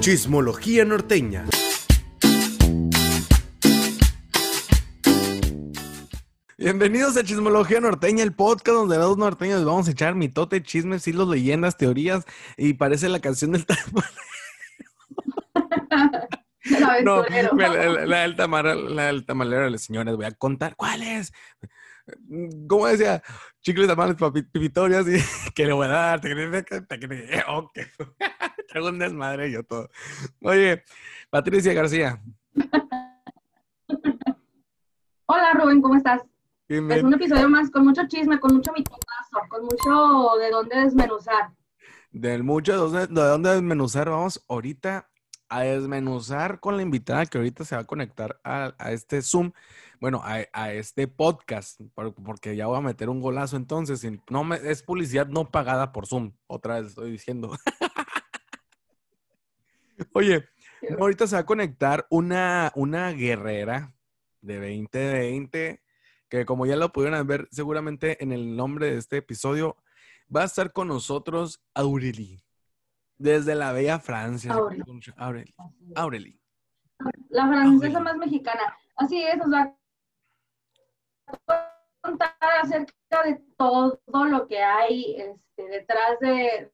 Chismología 0.00 0.84
norteña. 0.86 1.44
Bienvenidos 6.56 7.18
a 7.18 7.22
Chismología 7.22 7.82
Norteña, 7.82 8.22
el 8.22 8.32
podcast 8.32 8.78
donde 8.78 8.96
los 8.96 9.18
norteños 9.18 9.62
vamos 9.62 9.88
a 9.88 9.90
echar 9.90 10.14
mitote, 10.14 10.62
chismes, 10.62 11.06
hilos, 11.06 11.28
leyendas, 11.28 11.76
teorías 11.76 12.24
y 12.56 12.72
parece 12.72 13.10
la 13.10 13.20
canción 13.20 13.52
del 13.52 13.66
No, 17.04 17.22
la, 17.56 18.06
la, 18.06 18.22
del 18.22 18.36
tamalero, 18.36 18.88
la 18.88 19.06
del 19.06 19.26
tamalero 19.26 19.64
de 19.64 19.70
las 19.70 19.82
señoras, 19.82 20.16
voy 20.16 20.24
a 20.24 20.30
contar 20.30 20.76
cuál 20.76 21.02
es. 21.02 21.30
¿Cómo 22.68 22.86
decía? 22.86 23.22
Chicles, 23.60 23.88
tamales, 23.88 24.16
pipitorias 24.52 25.06
y 25.08 25.18
que 25.54 25.66
le 25.66 25.72
voy 25.72 25.86
a 25.86 25.90
dar, 25.90 26.20
te 26.20 26.32
oh, 27.46 27.70
Traigo 28.68 28.88
un 28.88 28.98
desmadre 28.98 29.50
yo 29.50 29.62
todo. 29.62 29.90
Oye, 30.42 30.84
Patricia 31.28 31.72
García. 31.74 32.22
Hola 35.26 35.52
Rubén, 35.54 35.82
¿cómo 35.82 35.96
estás? 35.96 36.22
Es 36.68 37.02
un 37.02 37.14
episodio 37.14 37.48
más 37.48 37.70
con 37.70 37.84
mucho 37.84 38.06
chisme, 38.06 38.38
con 38.38 38.54
mucho 38.54 38.72
mitotazo, 38.72 39.40
con 39.48 39.64
mucho 39.64 40.38
de 40.38 40.50
dónde 40.50 40.76
desmenuzar. 40.76 41.50
Del 42.12 42.44
mucho 42.44 42.90
de 42.90 43.06
dónde, 43.08 43.50
desmenuzar, 43.50 44.08
vamos 44.08 44.44
ahorita 44.48 45.09
a 45.50 45.60
desmenuzar 45.60 46.60
con 46.60 46.76
la 46.76 46.82
invitada 46.82 47.26
que 47.26 47.38
ahorita 47.38 47.64
se 47.64 47.74
va 47.74 47.82
a 47.82 47.86
conectar 47.86 48.40
a, 48.44 48.72
este 48.90 49.20
Zoom, 49.20 49.52
bueno, 50.00 50.22
a, 50.24 50.72
este 50.72 51.08
podcast, 51.08 51.80
porque 52.24 52.56
ya 52.56 52.66
voy 52.66 52.78
a 52.78 52.80
meter 52.80 53.10
un 53.10 53.20
golazo 53.20 53.56
entonces. 53.56 54.06
No 54.30 54.44
me, 54.44 54.56
es 54.56 54.82
publicidad 54.82 55.26
no 55.26 55.50
pagada 55.50 55.92
por 55.92 56.06
Zoom, 56.06 56.32
otra 56.46 56.80
vez 56.80 56.90
estoy 56.90 57.10
diciendo. 57.10 57.56
Oye, 60.14 60.46
ahorita 60.98 61.26
se 61.26 61.36
va 61.36 61.40
a 61.40 61.46
conectar 61.46 62.06
una, 62.08 62.72
una 62.74 63.10
guerrera 63.10 63.92
de 64.40 64.56
2020 64.56 65.82
que 66.30 66.46
como 66.46 66.64
ya 66.64 66.76
lo 66.76 66.92
pudieron 66.92 67.26
ver 67.26 67.48
seguramente 67.50 68.22
en 68.22 68.32
el 68.32 68.56
nombre 68.56 68.92
de 68.92 68.98
este 68.98 69.18
episodio, 69.18 69.76
va 70.34 70.42
a 70.42 70.46
estar 70.46 70.72
con 70.72 70.88
nosotros 70.88 71.60
Aurelie, 71.74 72.42
desde 73.20 73.54
la 73.54 73.72
bella 73.72 74.00
Francia. 74.00 74.56
Aurelie. 75.94 76.40
La 77.28 77.46
francesa 77.46 78.00
más 78.00 78.16
mexicana. 78.16 78.76
Así 78.96 79.22
es, 79.22 79.36
nos 79.36 79.52
va 79.52 79.76
a 81.48 81.76
contar 82.00 82.34
acerca 82.62 83.22
de 83.24 83.42
todo 83.58 84.00
lo 84.12 84.46
que 84.48 84.58
hay 84.58 85.16
este, 85.16 85.68
detrás 85.68 86.18
de, 86.20 86.72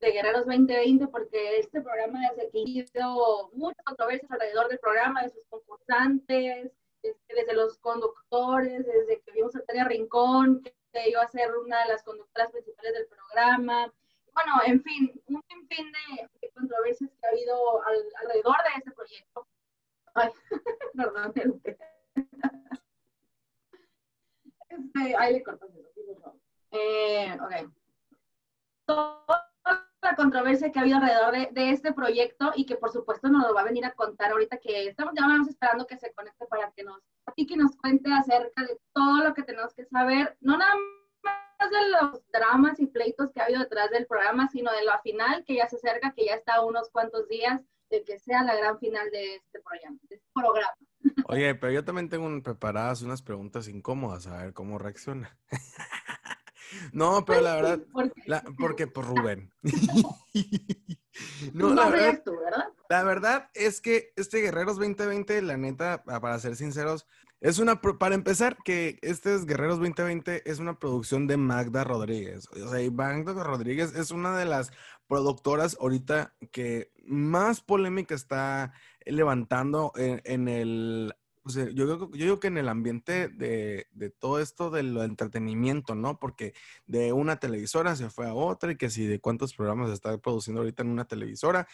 de 0.00 0.10
Guerreros 0.10 0.46
2020, 0.46 1.06
porque 1.06 1.60
este 1.60 1.80
programa 1.80 2.18
que 2.36 2.58
inició 2.58 3.50
muchas 3.52 3.84
controversias 3.84 4.30
alrededor 4.32 4.68
del 4.68 4.80
programa, 4.80 5.22
de 5.22 5.30
sus 5.30 5.46
concursantes, 5.48 6.72
este, 7.02 7.34
desde 7.34 7.54
los 7.54 7.78
conductores, 7.78 8.84
desde 8.84 9.20
que 9.20 9.32
vimos 9.32 9.54
a 9.54 9.60
Tania 9.60 9.84
Rincón, 9.84 10.62
que 10.64 11.10
iba 11.10 11.22
a 11.22 11.28
ser 11.28 11.56
una 11.56 11.80
de 11.84 11.92
las 11.92 12.02
conductoras 12.02 12.50
principales 12.50 12.92
del 12.92 13.06
programa. 13.06 13.92
Bueno, 14.36 14.52
en 14.66 14.82
fin, 14.82 15.18
un 15.28 15.42
sinfín 15.48 15.90
de, 15.92 16.50
controversias 16.50 17.10
que 17.10 17.26
ha 17.26 17.30
habido 17.30 17.82
alrededor 17.86 18.56
de 18.64 18.70
este 18.76 18.90
proyecto. 18.92 19.46
Ay, 20.14 20.30
perdón, 20.94 21.32
este, 24.68 25.16
ahí 25.16 25.32
le 25.32 25.42
cortas 25.42 25.70
eso. 25.70 26.34
Eh, 26.70 27.34
ok. 27.40 27.72
Todo 28.84 29.24
la 30.02 30.14
controversia 30.14 30.70
que 30.70 30.78
ha 30.78 30.82
habido 30.82 30.98
alrededor 30.98 31.52
de, 31.52 31.70
este 31.70 31.94
proyecto 31.94 32.52
y 32.54 32.66
que 32.66 32.76
por 32.76 32.90
supuesto 32.90 33.28
nos 33.28 33.46
lo 33.46 33.54
va 33.54 33.62
a 33.62 33.64
venir 33.64 33.86
a 33.86 33.94
contar 33.94 34.30
ahorita 34.30 34.58
que 34.58 34.88
estamos 34.88 35.14
ya 35.16 35.26
vamos 35.26 35.48
esperando 35.48 35.86
que 35.86 35.96
se 35.96 36.12
conecte 36.12 36.46
para 36.46 36.70
que 36.72 36.84
nos 36.84 37.00
y 37.34 37.46
que 37.46 37.56
nos 37.56 37.74
cuente 37.76 38.12
acerca 38.12 38.62
de 38.62 38.78
todo 38.92 39.24
lo 39.24 39.34
que 39.34 39.42
tenemos 39.42 39.74
que 39.74 39.84
saber, 39.86 40.36
no 40.40 40.56
nada 40.56 40.76
más 40.76 40.95
de 41.58 41.88
los 41.90 42.22
dramas 42.32 42.78
y 42.80 42.86
pleitos 42.86 43.30
que 43.32 43.40
ha 43.40 43.44
habido 43.44 43.60
detrás 43.60 43.90
del 43.90 44.06
programa, 44.06 44.48
sino 44.48 44.72
de 44.72 44.84
la 44.84 45.00
final 45.00 45.44
que 45.44 45.56
ya 45.56 45.68
se 45.68 45.76
acerca, 45.76 46.12
que 46.12 46.26
ya 46.26 46.34
está 46.34 46.62
unos 46.64 46.90
cuantos 46.90 47.28
días 47.28 47.60
de 47.90 48.04
que 48.04 48.18
sea 48.18 48.42
la 48.42 48.54
gran 48.56 48.78
final 48.78 49.10
de 49.10 49.36
este 49.36 49.60
programa. 49.60 49.98
De 50.08 50.16
este 50.16 50.28
programa. 50.34 50.76
Oye, 51.28 51.54
pero 51.54 51.72
yo 51.72 51.84
también 51.84 52.08
tengo 52.08 52.42
preparadas 52.42 53.02
unas 53.02 53.22
preguntas 53.22 53.68
incómodas, 53.68 54.26
a 54.26 54.42
ver 54.42 54.52
cómo 54.52 54.78
reacciona. 54.78 55.38
No, 56.92 57.24
pero 57.24 57.40
la 57.40 57.54
verdad, 57.54 57.80
porque 58.58 58.86
por 58.86 59.06
Rubén. 59.06 59.52
no, 61.52 61.74
la 61.74 61.88
verdad, 61.88 62.22
la 62.88 63.04
verdad 63.04 63.50
es 63.54 63.80
que 63.80 64.12
este 64.16 64.40
Guerreros 64.40 64.76
2020, 64.76 65.42
la 65.42 65.56
neta, 65.56 66.02
para 66.04 66.38
ser 66.38 66.56
sinceros, 66.56 67.06
es 67.40 67.58
una, 67.58 67.80
para 67.80 68.14
empezar, 68.14 68.56
que 68.64 68.98
este 69.02 69.34
es 69.34 69.46
Guerreros 69.46 69.78
2020 69.78 70.50
es 70.50 70.58
una 70.58 70.78
producción 70.78 71.26
de 71.26 71.36
Magda 71.36 71.84
Rodríguez. 71.84 72.48
O 72.48 72.68
sea, 72.70 72.82
y 72.82 72.90
Magda 72.90 73.44
Rodríguez 73.44 73.94
es 73.94 74.10
una 74.10 74.36
de 74.36 74.46
las 74.46 74.70
productoras 75.06 75.76
ahorita 75.80 76.34
que 76.50 76.90
más 77.04 77.60
polémica 77.60 78.14
está 78.14 78.72
levantando 79.04 79.92
en 79.96 80.48
el 80.48 81.14
yo, 81.46 81.72
yo 81.74 82.10
digo 82.10 82.40
que 82.40 82.48
en 82.48 82.58
el 82.58 82.68
ambiente 82.68 83.28
de, 83.28 83.86
todo 84.18 84.40
esto 84.40 84.70
del 84.70 84.96
entretenimiento, 84.98 85.94
¿no? 85.94 86.18
Porque 86.18 86.54
de 86.86 87.12
una 87.12 87.38
televisora 87.38 87.96
se 87.96 88.10
fue 88.10 88.26
a 88.26 88.34
otra 88.34 88.72
y 88.72 88.76
que 88.76 88.90
si 88.90 89.06
de 89.06 89.20
cuántos 89.20 89.54
programas 89.54 89.90
está 89.90 90.16
produciendo 90.18 90.60
ahorita 90.60 90.82
en 90.82 90.90
una 90.90 91.06
televisora, 91.06 91.68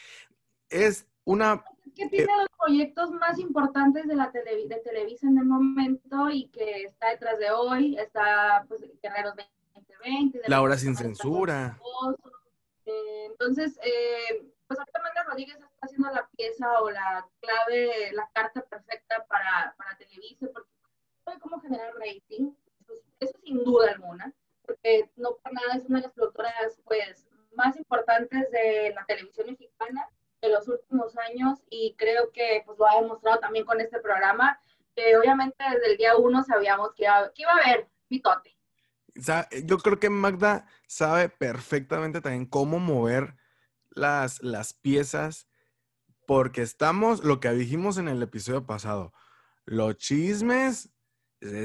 es 0.68 1.06
una... 1.24 1.64
¿Qué 1.94 2.08
tiene 2.08 2.32
los 2.38 2.48
proyectos 2.58 3.10
más 3.10 3.38
importantes 3.38 4.06
de 4.08 4.16
la 4.16 4.30
de 4.30 4.80
Televisa 4.82 5.26
en 5.26 5.38
el 5.38 5.44
momento 5.44 6.30
y 6.30 6.48
que 6.48 6.84
está 6.84 7.10
detrás 7.10 7.38
de 7.38 7.50
hoy? 7.50 7.98
Está, 7.98 8.64
pues, 8.66 8.80
Guerreros 9.02 9.34
2020. 9.74 10.40
La 10.48 10.62
hora 10.62 10.78
sin 10.78 10.96
censura. 10.96 11.78
Eh, 12.86 13.26
entonces, 13.30 13.78
eh, 13.84 14.42
pues 14.66 14.78
ahorita 14.78 15.02
Magda 15.02 15.24
Rodríguez 15.24 15.56
está 15.56 15.68
haciendo 15.82 16.10
la 16.10 16.26
pieza 16.28 16.80
o 16.80 16.90
la 16.90 17.26
clave, 17.40 18.12
la 18.12 18.28
carta 18.32 18.62
perfecta 18.62 19.24
para, 19.28 19.74
para 19.76 19.96
Televisa, 19.98 20.48
porque 20.52 20.70
sabe 21.24 21.38
cómo 21.40 21.60
generar 21.60 21.92
rating, 21.94 22.52
eso, 23.20 23.38
sin 23.44 23.62
duda 23.64 23.92
alguna, 23.92 24.32
porque 24.64 25.10
no 25.16 25.36
por 25.36 25.52
nada 25.52 25.74
es 25.74 25.84
una 25.84 25.98
de 25.98 26.06
las 26.06 26.12
productoras 26.14 26.80
pues 26.84 27.26
más 27.54 27.76
importantes 27.76 28.50
de 28.50 28.92
la 28.94 29.04
televisión 29.04 29.48
mexicana 29.48 30.08
de 30.42 30.48
los 30.50 30.69
últimos 30.69 31.16
años 31.16 31.60
y 31.70 31.94
creo 31.97 32.30
que 32.32 32.62
pues 32.66 32.78
lo 32.78 32.86
ha 32.86 33.00
demostrado 33.00 33.38
también 33.38 33.64
con 33.64 33.80
este 33.80 34.00
programa, 34.00 34.60
que 34.94 35.16
obviamente 35.16 35.64
desde 35.72 35.92
el 35.92 35.97
día 35.97 36.16
uno 36.16 36.42
sabíamos 36.42 36.92
que 36.94 37.04
iba, 37.04 37.32
que 37.32 37.42
iba 37.42 37.53
a 37.53 37.58
haber 37.58 37.88
mitote. 38.10 38.56
Yo 39.64 39.78
creo 39.78 40.00
que 40.00 40.10
Magda 40.10 40.66
sabe 40.86 41.28
perfectamente 41.28 42.20
también 42.20 42.47
cómo 42.47 42.78
mover 42.78 43.36
las, 43.91 44.42
las 44.42 44.72
piezas 44.72 45.48
porque 46.26 46.62
estamos, 46.62 47.22
lo 47.25 47.41
que 47.41 47.50
dijimos 47.50 47.98
en 47.98 48.08
el 48.08 48.22
episodio 48.22 48.66
pasado, 48.66 49.12
los 49.64 49.97
chismes 49.97 50.91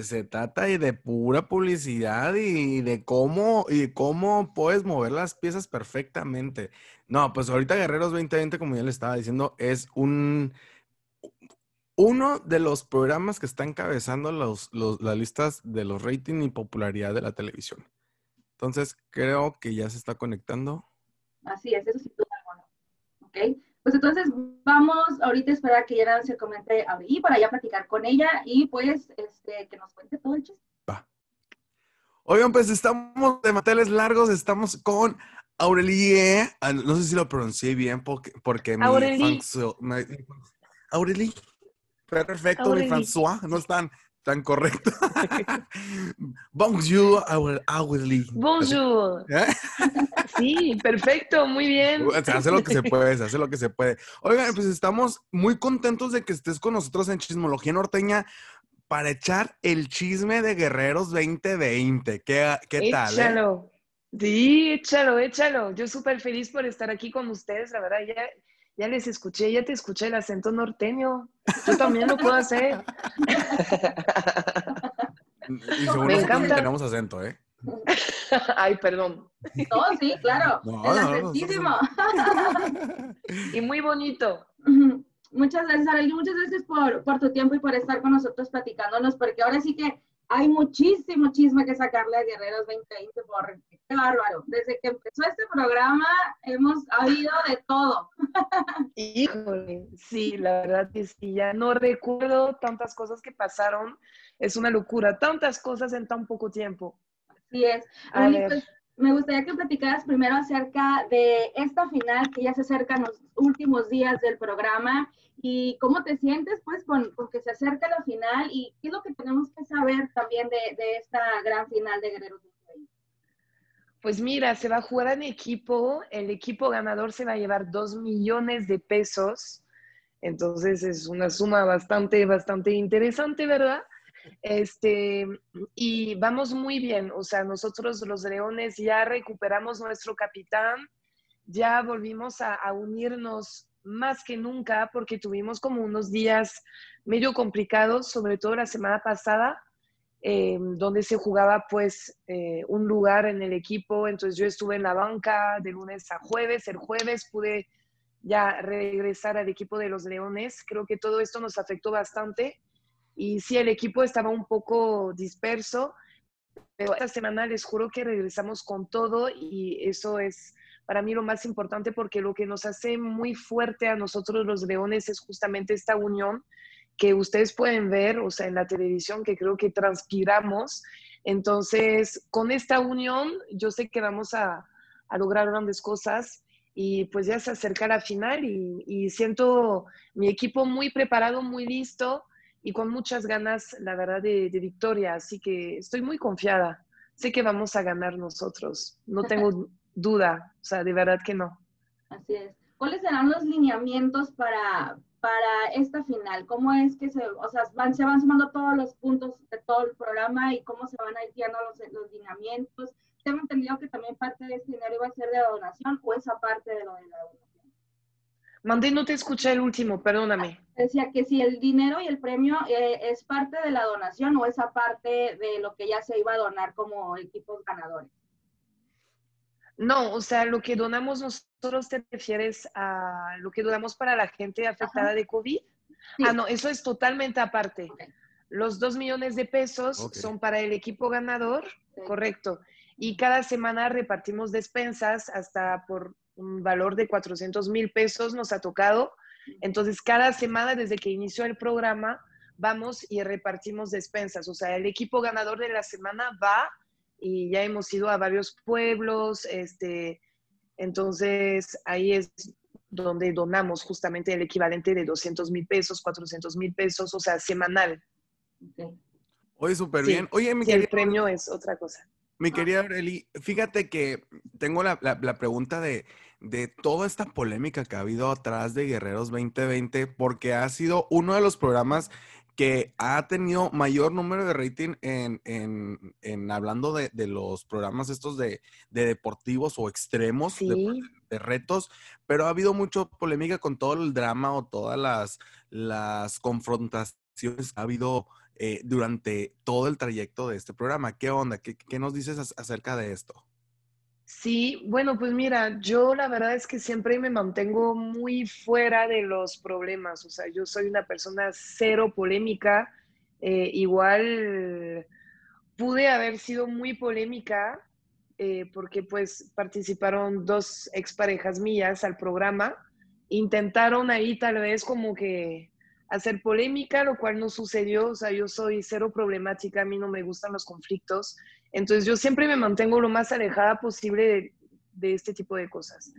se, 0.03 0.23
trata 0.23 0.63
de 0.63 0.93
pura 0.93 1.47
publicidad 1.47 2.33
y 2.35 2.81
de 2.81 3.03
cómo, 3.05 3.65
y 3.69 3.89
cómo 3.89 4.53
puedes 4.53 4.83
mover 4.83 5.11
las 5.11 5.35
piezas 5.35 5.67
perfectamente. 5.67 6.71
No, 7.07 7.31
pues 7.33 7.49
ahorita 7.49 7.75
Guerreros 7.75 8.11
2020, 8.11 8.59
como 8.59 8.75
ya 8.75 8.83
le 8.83 8.89
estaba 8.89 9.15
diciendo, 9.15 9.55
es 9.57 9.87
un 9.95 10.53
uno 11.95 12.39
de 12.39 12.59
los 12.59 12.83
programas 12.83 13.39
que 13.39 13.47
está 13.47 13.63
encabezando 13.63 14.31
los, 14.31 14.69
las 14.71 15.17
listas 15.17 15.61
de 15.63 15.83
los 15.83 16.03
rating 16.03 16.43
y 16.43 16.49
popularidad 16.49 17.13
de 17.13 17.21
la 17.21 17.31
televisión. 17.31 17.83
Entonces, 18.51 18.97
creo 19.09 19.59
que 19.59 19.73
ya 19.73 19.89
se 19.89 19.97
está 19.97 20.15
conectando. 20.15 20.85
Así 21.43 21.73
es, 21.73 21.87
eso 21.87 21.99
sí, 21.99 22.11
¿Ok? 23.21 23.37
Pues 23.87 23.95
entonces 23.95 24.29
vamos 24.65 25.07
ahorita 25.21 25.49
a 25.49 25.53
esperar 25.53 25.85
que 25.85 25.95
ya 25.95 26.21
se 26.21 26.35
comente 26.35 26.85
y 27.07 27.21
para 27.21 27.39
ya 27.39 27.49
platicar 27.49 27.87
con 27.87 28.03
ella 28.03 28.27
y 28.43 28.67
pues 28.67 29.09
este, 29.15 29.69
que 29.71 29.77
nos 29.77 29.93
cuente 29.93 30.17
todo 30.17 30.35
el 30.35 30.43
chiste. 30.43 30.61
Va. 30.89 31.07
Oigan, 32.23 32.51
pues 32.51 32.69
estamos 32.69 33.41
de 33.41 33.53
mateles 33.53 33.87
largos, 33.87 34.29
estamos 34.29 34.75
con 34.83 35.17
Aurelie, 35.57 36.49
ah, 36.59 36.73
no 36.73 36.97
sé 36.97 37.03
si 37.03 37.15
lo 37.15 37.29
pronuncié 37.29 37.75
bien 37.75 38.03
porque, 38.03 38.33
porque 38.43 38.73
Aurelie. 38.73 39.39
mi 39.79 39.95
Aurelie. 40.91 41.33
Perfecto, 42.07 42.75
mi 42.75 42.89
François, 42.89 43.41
no 43.43 43.55
están 43.55 43.89
tan 44.27 44.43
correcto. 44.43 44.91
Bonjour, 46.51 47.23
Aurelie. 47.65 48.25
Bonjour. 48.33 49.25
¿Eh? 49.29 49.45
Sí, 50.37 50.77
perfecto, 50.83 51.47
muy 51.47 51.65
bien. 51.65 52.05
Se 52.25 52.31
hace 52.31 52.51
lo 52.51 52.61
que 52.61 52.73
se 52.73 52.83
puede, 52.83 53.17
se 53.17 53.23
hace 53.23 53.37
lo 53.37 53.49
que 53.49 53.55
se 53.55 53.69
puede. 53.69 53.95
Oigan, 54.21 54.53
pues 54.53 54.67
estamos 54.67 55.21
muy 55.31 55.57
contentos 55.57 56.11
de 56.11 56.25
que 56.25 56.33
estés 56.33 56.59
con 56.59 56.73
nosotros 56.73 57.07
en 57.07 57.19
Chismología 57.19 57.71
Norteña 57.71 58.25
para 58.89 59.11
echar 59.11 59.55
el 59.61 59.87
chisme 59.87 60.41
de 60.41 60.55
Guerreros 60.55 61.09
2020. 61.11 62.21
¿Qué, 62.25 62.57
qué 62.67 62.91
tal? 62.91 63.13
Eh? 63.13 63.21
Échalo. 63.21 63.71
Sí, 64.19 64.71
échalo, 64.73 65.19
échalo. 65.19 65.71
Yo 65.71 65.87
súper 65.87 66.19
feliz 66.19 66.49
por 66.49 66.65
estar 66.65 66.89
aquí 66.89 67.11
con 67.11 67.29
ustedes, 67.29 67.71
la 67.71 67.79
verdad, 67.79 67.99
ya 68.05 68.29
Ya 68.77 68.87
les 68.87 69.07
escuché, 69.07 69.51
ya 69.51 69.65
te 69.65 69.73
escuché 69.73 70.07
el 70.07 70.15
acento 70.15 70.51
norteño. 70.51 71.27
Yo 71.65 71.77
también 71.77 72.07
lo 72.07 72.15
puedo 72.17 72.35
hacer. 72.35 72.85
Y 75.49 75.85
nosotros 75.85 76.41
ni 76.41 76.47
tenemos 76.47 76.81
acento, 76.81 77.23
¿eh? 77.23 77.39
Ay, 78.55 78.77
perdón. 78.77 79.29
No, 79.55 79.97
sí, 79.99 80.13
claro. 80.21 80.61
No, 80.63 80.83
no, 80.83 81.33
y 83.53 83.61
muy 83.61 83.81
bonito. 83.81 84.45
Muchas 85.31 85.67
gracias, 85.67 85.87
Arely. 85.87 86.13
Muchas 86.13 86.35
gracias 86.35 86.63
por, 86.63 87.03
por 87.03 87.19
tu 87.19 87.31
tiempo 87.31 87.55
y 87.55 87.59
por 87.59 87.73
estar 87.75 88.01
con 88.01 88.11
nosotros 88.11 88.49
platicándonos, 88.49 89.15
porque 89.15 89.41
ahora 89.41 89.61
sí 89.61 89.75
que 89.75 90.01
hay 90.29 90.49
muchísimo 90.49 91.31
chisme 91.31 91.65
que 91.65 91.75
sacarle 91.75 92.17
a 92.17 92.23
Guerreros 92.23 92.65
2020 92.67 93.23
por 93.23 93.61
qué 93.69 93.95
bárbaro. 93.95 94.43
Desde 94.47 94.79
que 94.81 94.89
empezó 94.89 95.23
este 95.23 95.43
programa 95.51 96.07
hemos 96.43 96.83
habido 96.89 97.31
de 97.47 97.63
todo. 97.67 98.09
Híjole, 98.95 99.87
sí, 99.95 100.37
la 100.37 100.61
verdad 100.61 100.91
que 100.91 101.05
sí, 101.05 101.33
ya 101.33 101.53
no 101.53 101.73
recuerdo 101.73 102.55
tantas 102.55 102.93
cosas 102.95 103.21
que 103.21 103.31
pasaron. 103.31 103.97
Es 104.39 104.57
una 104.57 104.69
locura, 104.69 105.17
tantas 105.17 105.59
cosas 105.59 105.93
en 105.93 106.07
tan 106.07 106.27
poco 106.27 106.51
tiempo. 106.51 106.99
Así 107.29 107.63
es. 107.63 107.85
Pues, 108.13 108.67
me 108.97 109.13
gustaría 109.13 109.45
que 109.45 109.53
platicaras 109.53 110.03
primero 110.05 110.35
acerca 110.35 111.05
de 111.09 111.51
esta 111.55 111.87
final 111.87 112.29
que 112.31 112.43
ya 112.43 112.53
se 112.53 112.61
acercan 112.61 113.03
los 113.03 113.21
últimos 113.35 113.89
días 113.89 114.19
del 114.21 114.37
programa 114.39 115.11
y 115.39 115.77
cómo 115.79 116.03
te 116.03 116.17
sientes 116.17 116.61
pues 116.65 116.83
con, 116.83 117.13
que 117.31 117.39
se 117.39 117.51
acerca 117.51 117.87
la 117.89 118.03
final 118.03 118.49
y 118.51 118.73
qué 118.81 118.87
es 118.87 118.93
lo 118.93 119.03
que 119.03 119.13
tenemos 119.13 119.51
que 119.51 119.63
saber 119.65 120.09
también 120.15 120.49
de, 120.49 120.97
esta 120.97 121.19
gran 121.45 121.67
final 121.69 122.01
de 122.01 122.09
Guerreros 122.09 122.41
Pues 124.01 124.19
mira, 124.19 124.55
se 124.55 124.67
va 124.67 124.77
a 124.77 124.81
jugar 124.81 125.13
en 125.13 125.23
equipo, 125.23 126.01
el 126.09 126.31
equipo 126.31 126.69
ganador 126.69 127.13
se 127.13 127.23
va 127.23 127.33
a 127.33 127.37
llevar 127.37 127.69
dos 127.69 127.95
millones 127.95 128.67
de 128.67 128.79
pesos, 128.79 129.61
entonces 130.21 130.81
es 130.81 131.07
una 131.07 131.29
suma 131.29 131.63
bastante, 131.65 132.25
bastante 132.25 132.71
interesante, 132.71 133.45
¿verdad? 133.45 133.83
Este, 134.41 135.27
y 135.75 136.15
vamos 136.15 136.53
muy 136.53 136.79
bien, 136.79 137.11
o 137.13 137.23
sea, 137.23 137.43
nosotros 137.43 138.05
los 138.07 138.23
Leones 138.23 138.77
ya 138.77 139.05
recuperamos 139.05 139.79
nuestro 139.79 140.15
capitán, 140.15 140.87
ya 141.45 141.81
volvimos 141.81 142.41
a, 142.41 142.59
unirnos 142.73 143.67
más 143.83 144.23
que 144.23 144.35
nunca 144.35 144.89
porque 144.91 145.17
tuvimos 145.17 145.59
como 145.59 145.81
unos 145.81 146.11
días 146.11 146.61
medio 147.05 147.33
complicados, 147.33 148.11
sobre 148.11 148.37
todo 148.37 148.55
la 148.55 148.65
semana 148.65 149.01
pasada, 149.01 149.63
em, 150.21 150.77
donde 150.77 151.03
se 151.03 151.15
jugaba 151.15 151.65
pues 151.69 152.17
eh, 152.27 152.63
un 152.67 152.85
lugar 152.87 153.25
en 153.25 153.41
el 153.41 153.53
equipo, 153.53 154.07
entonces 154.07 154.37
yo 154.37 154.45
estuve 154.45 154.75
en 154.75 154.83
la 154.83 154.93
banca 154.93 155.59
de 155.61 155.71
lunes 155.71 156.11
a 156.11 156.19
jueves, 156.19 156.67
el 156.67 156.77
jueves 156.77 157.29
pude 157.31 157.67
ya 158.23 158.61
regresar 158.61 159.37
al 159.37 159.47
equipo 159.47 159.77
de 159.77 159.89
los 159.89 160.03
Leones, 160.03 160.63
creo 160.67 160.85
que 160.85 160.97
todo 160.97 161.21
esto 161.21 161.39
nos 161.39 161.57
afectó 161.57 161.91
bastante 161.91 162.59
y 163.17 163.41
sí, 163.41 163.57
el 163.57 163.67
equipo 163.67 164.03
estaba 164.03 164.29
un 164.29 164.45
poco 164.45 165.11
disperso, 165.11 165.95
pero 166.75 166.93
esta 166.93 167.07
semana 167.07 167.47
les 167.47 167.63
juro 167.63 167.89
que 167.89 168.03
regresamos 168.03 168.61
con 168.63 168.87
todo 168.87 169.27
y 169.29 169.79
eso 169.81 170.19
es 170.19 170.53
para 170.85 171.01
mí 171.01 171.15
lo 171.15 171.23
más 171.23 171.43
importante 171.43 171.91
porque 171.91 172.21
lo 172.21 172.35
que 172.35 172.45
nos 172.45 172.65
hace 172.65 172.97
muy 172.99 173.33
fuerte 173.33 173.87
a 173.87 173.95
nosotros 173.95 174.45
los 174.45 174.61
leones 174.61 175.09
es 175.09 175.19
justamente 175.19 175.73
esta 175.73 175.95
unión 175.95 176.45
que 176.95 177.15
ustedes 177.15 177.53
pueden 177.53 177.89
ver, 177.89 178.19
o 178.19 178.29
sea, 178.29 178.47
en 178.47 178.55
la 178.55 178.67
televisión, 178.67 179.23
que 179.23 179.35
creo 179.35 179.57
que 179.57 179.71
transpiramos. 179.71 180.83
Entonces, 181.23 182.25
con 182.29 182.51
esta 182.51 182.79
unión, 182.79 183.33
yo 183.51 183.71
sé 183.71 183.89
que 183.89 183.99
vamos 183.99 184.35
a, 184.35 184.63
a 185.09 185.17
lograr 185.17 185.47
grandes 185.47 185.81
cosas 185.81 186.43
y 186.75 187.05
pues 187.05 187.25
ya 187.25 187.39
se 187.39 187.51
acerca 187.51 187.87
la 187.87 187.99
final 187.99 188.45
y, 188.45 188.83
y 188.85 189.09
siento 189.09 189.85
mi 190.13 190.29
equipo 190.29 190.65
muy 190.65 190.91
preparado, 190.91 191.41
muy 191.41 191.65
listo 191.65 192.23
y 192.67 192.73
con 192.73 192.89
muchas 192.89 193.25
ganas, 193.25 193.77
la 193.79 193.95
verdad, 193.95 194.21
de, 194.21 194.49
victoria. 194.49 195.13
Así 195.13 195.39
que 195.39 195.77
estoy 195.77 196.01
muy 196.01 196.17
confiada. 196.17 196.83
Sé 197.15 197.31
que 197.31 197.41
vamos 197.41 197.77
a 197.77 197.81
ganar 197.81 198.17
nosotros. 198.17 198.99
No 199.05 199.23
tengo 199.23 199.69
duda. 199.95 200.53
O 200.61 200.65
sea, 200.65 200.83
de 200.83 200.91
verdad 200.91 201.19
que 201.25 201.33
no. 201.33 201.57
Así 202.09 202.35
es. 202.35 202.53
¿Cuáles 202.77 202.99
serán 202.99 203.29
los 203.29 203.45
lineamientos 203.45 204.31
para, 204.31 204.99
para 205.21 205.67
esta 205.75 206.03
final? 206.03 206.45
¿Cómo 206.45 206.73
es 206.73 206.97
que 206.97 207.09
se, 207.09 207.25
o 207.25 207.49
sea, 207.49 207.63
van, 207.73 207.95
se 207.95 208.03
van 208.03 208.19
sumando 208.19 208.51
todos 208.51 208.75
los 208.75 208.93
puntos 208.95 209.35
de 209.49 209.59
todo 209.59 209.85
el 209.85 209.95
programa 209.95 210.53
y 210.53 210.61
cómo 210.65 210.87
se 210.87 210.97
van 210.97 211.13
guiando 211.33 211.57
los, 211.69 211.93
los 211.93 212.11
lineamientos? 212.11 212.91
Tengo 213.23 213.39
entendido 213.39 213.79
que 213.79 213.87
también 213.87 214.17
parte 214.17 214.43
de 214.43 214.55
este 214.55 214.73
dinero 214.73 214.95
iba 214.95 215.07
a 215.07 215.11
ser 215.11 215.29
de 215.31 215.39
donación 215.49 216.01
o 216.03 216.13
esa 216.13 216.37
parte 216.37 216.75
de 216.75 216.83
lo 216.83 216.95
de 216.95 217.07
la 217.07 217.17
donación. 217.19 217.46
Mandé, 218.67 218.91
no 218.91 219.05
te 219.05 219.13
escuché 219.13 219.53
el 219.53 219.61
último, 219.61 220.03
perdóname. 220.03 220.59
Decía 220.75 221.09
que 221.13 221.23
si 221.23 221.41
el 221.41 221.61
dinero 221.61 222.01
y 222.01 222.07
el 222.07 222.19
premio 222.19 222.57
eh, 222.67 222.99
es 223.01 223.23
parte 223.23 223.57
de 223.63 223.71
la 223.71 223.85
donación 223.85 224.35
o 224.35 224.45
esa 224.45 224.73
parte 224.73 225.37
de 225.37 225.59
lo 225.61 225.73
que 225.75 225.87
ya 225.87 226.01
se 226.01 226.19
iba 226.19 226.33
a 226.33 226.37
donar 226.37 226.73
como 226.73 227.15
equipos 227.15 227.63
ganadores. 227.63 228.11
No, 229.77 230.11
o 230.11 230.19
sea, 230.19 230.43
lo 230.43 230.61
que 230.61 230.75
donamos 230.75 231.21
nosotros 231.21 231.87
te 231.87 232.03
refieres 232.11 232.67
a 232.75 233.37
lo 233.39 233.51
que 233.51 233.63
donamos 233.63 233.95
para 233.95 234.17
la 234.17 234.27
gente 234.27 234.67
afectada 234.67 235.13
de 235.13 235.25
COVID. 235.25 235.59
Ah, 236.25 236.33
no, 236.33 236.45
eso 236.45 236.67
es 236.67 236.83
totalmente 236.83 237.39
aparte. 237.39 237.89
Los 238.49 238.79
dos 238.79 238.97
millones 238.97 239.37
de 239.37 239.45
pesos 239.45 240.09
son 240.11 240.39
para 240.39 240.59
el 240.59 240.73
equipo 240.73 241.07
ganador, 241.07 241.63
correcto. 242.05 242.59
Y 242.97 243.15
cada 243.15 243.43
semana 243.43 243.87
repartimos 243.87 244.51
despensas 244.51 245.29
hasta 245.29 245.85
por 245.87 246.17
un 246.37 246.63
valor 246.63 246.95
de 246.95 247.07
400 247.07 247.69
mil 247.69 247.91
pesos 247.91 248.33
nos 248.33 248.51
ha 248.51 248.61
tocado. 248.61 249.11
Entonces, 249.61 250.01
cada 250.01 250.33
semana 250.33 250.75
desde 250.75 250.95
que 250.95 251.09
inició 251.09 251.45
el 251.45 251.57
programa, 251.57 252.21
vamos 252.57 253.05
y 253.09 253.21
repartimos 253.23 253.91
despensas. 253.91 254.47
O 254.47 254.53
sea, 254.53 254.75
el 254.75 254.85
equipo 254.85 255.21
ganador 255.21 255.59
de 255.59 255.69
la 255.69 255.83
semana 255.83 256.37
va 256.41 256.69
y 257.19 257.51
ya 257.51 257.63
hemos 257.63 257.91
ido 257.93 258.09
a 258.09 258.17
varios 258.17 258.55
pueblos. 258.65 259.45
Este, 259.45 260.21
entonces, 260.77 261.77
ahí 261.85 262.13
es 262.13 262.31
donde 262.89 263.33
donamos 263.33 263.83
justamente 263.83 264.33
el 264.33 264.41
equivalente 264.41 264.93
de 264.93 265.05
200 265.05 265.51
mil 265.51 265.67
pesos, 265.67 266.01
400 266.01 266.55
mil 266.55 266.73
pesos, 266.73 267.13
o 267.13 267.19
sea, 267.19 267.39
semanal. 267.39 268.01
Oye, 269.57 269.75
súper 269.75 270.05
bien. 270.05 270.27
Oye, 270.31 270.53
mi 270.55 270.69
El 270.71 270.87
premio 270.87 271.27
es 271.27 271.49
otra 271.49 271.77
cosa. 271.77 272.07
Mi 272.39 272.51
querida 272.51 272.81
Aureli, 272.81 273.27
fíjate 273.41 273.89
que 273.89 274.23
tengo 274.59 274.83
la, 274.83 274.99
la 275.01 275.37
pregunta 275.39 275.81
de, 275.81 276.05
de 276.39 276.67
toda 276.67 277.07
esta 277.07 277.25
polémica 277.25 277.83
que 277.85 277.95
ha 277.95 278.01
habido 278.01 278.31
atrás 278.31 278.73
de 278.73 278.85
Guerreros 278.85 279.31
2020, 279.31 280.07
porque 280.07 280.53
ha 280.53 280.67
sido 280.69 281.07
uno 281.09 281.33
de 281.33 281.41
los 281.41 281.57
programas 281.57 282.11
que 282.57 282.95
ha 282.97 283.27
tenido 283.27 283.69
mayor 283.69 284.11
número 284.11 284.43
de 284.43 284.53
rating 284.53 284.95
en, 285.01 286.51
hablando 286.51 286.91
de, 286.91 287.11
los 287.27 287.65
programas 287.65 288.09
estos 288.09 288.35
de, 288.35 288.61
deportivos 288.89 289.75
o 289.77 289.87
extremos, 289.87 290.57
de, 290.59 291.39
retos, 291.39 291.91
pero 292.25 292.47
ha 292.47 292.49
habido 292.49 292.73
mucha 292.73 293.05
polémica 293.05 293.59
con 293.59 293.77
todo 293.77 294.01
el 294.01 294.11
drama 294.11 294.53
o 294.53 294.65
todas 294.65 294.97
las, 294.97 295.37
las 295.69 296.39
confrontaciones 296.39 297.73
que 297.73 297.79
ha 297.79 297.83
habido 297.83 298.27
eh, 298.55 298.81
durante 298.83 299.55
todo 299.63 299.87
el 299.87 299.99
trayecto 299.99 300.49
de 300.49 300.57
este 300.57 300.73
programa. 300.73 301.15
¿Qué 301.15 301.29
onda? 301.29 301.59
¿Qué, 301.59 301.77
qué 301.77 301.99
nos 301.99 302.15
dices 302.15 302.55
acerca 302.57 302.95
de 302.95 303.11
esto? 303.11 303.46
Sí, 304.29 304.83
bueno, 304.85 305.17
pues 305.17 305.31
mira, 305.31 305.79
yo 305.79 306.13
la 306.13 306.27
verdad 306.27 306.53
es 306.53 306.67
que 306.67 306.79
siempre 306.79 307.17
me 307.17 307.29
mantengo 307.29 307.95
muy 307.95 308.45
fuera 308.45 309.07
de 309.07 309.21
los 309.21 309.57
problemas, 309.57 310.25
o 310.25 310.29
sea, 310.29 310.47
yo 310.53 310.65
soy 310.65 310.87
una 310.87 311.05
persona 311.05 311.49
cero 311.53 312.11
polémica, 312.13 312.93
eh, 313.39 313.71
igual 313.73 315.07
pude 315.77 316.09
haber 316.09 316.39
sido 316.39 316.67
muy 316.67 316.93
polémica 316.93 317.79
eh, 318.37 318.69
porque 318.73 319.01
pues 319.01 319.49
participaron 319.55 320.45
dos 320.45 320.89
exparejas 320.91 321.57
mías 321.61 322.03
al 322.03 322.17
programa, 322.17 322.75
intentaron 323.29 324.11
ahí 324.11 324.37
tal 324.37 324.55
vez 324.55 324.83
como 324.83 325.15
que 325.15 325.71
hacer 326.09 326.41
polémica, 326.41 327.05
lo 327.05 327.17
cual 327.17 327.39
no 327.39 327.49
sucedió, 327.49 328.09
o 328.09 328.15
sea, 328.15 328.31
yo 328.31 328.49
soy 328.49 328.83
cero 328.83 329.09
problemática, 329.09 329.83
a 329.83 329.85
mí 329.85 329.97
no 329.97 330.09
me 330.09 330.21
gustan 330.21 330.51
los 330.51 330.65
conflictos, 330.65 331.37
entonces 331.71 332.05
yo 332.05 332.17
siempre 332.17 332.47
me 332.47 332.55
mantengo 332.55 332.99
lo 332.99 333.09
más 333.09 333.31
alejada 333.31 333.79
posible 333.79 334.53
de, 334.93 335.13
este 335.13 335.33
tipo 335.33 335.55
de 335.55 335.69
cosas. 335.69 336.11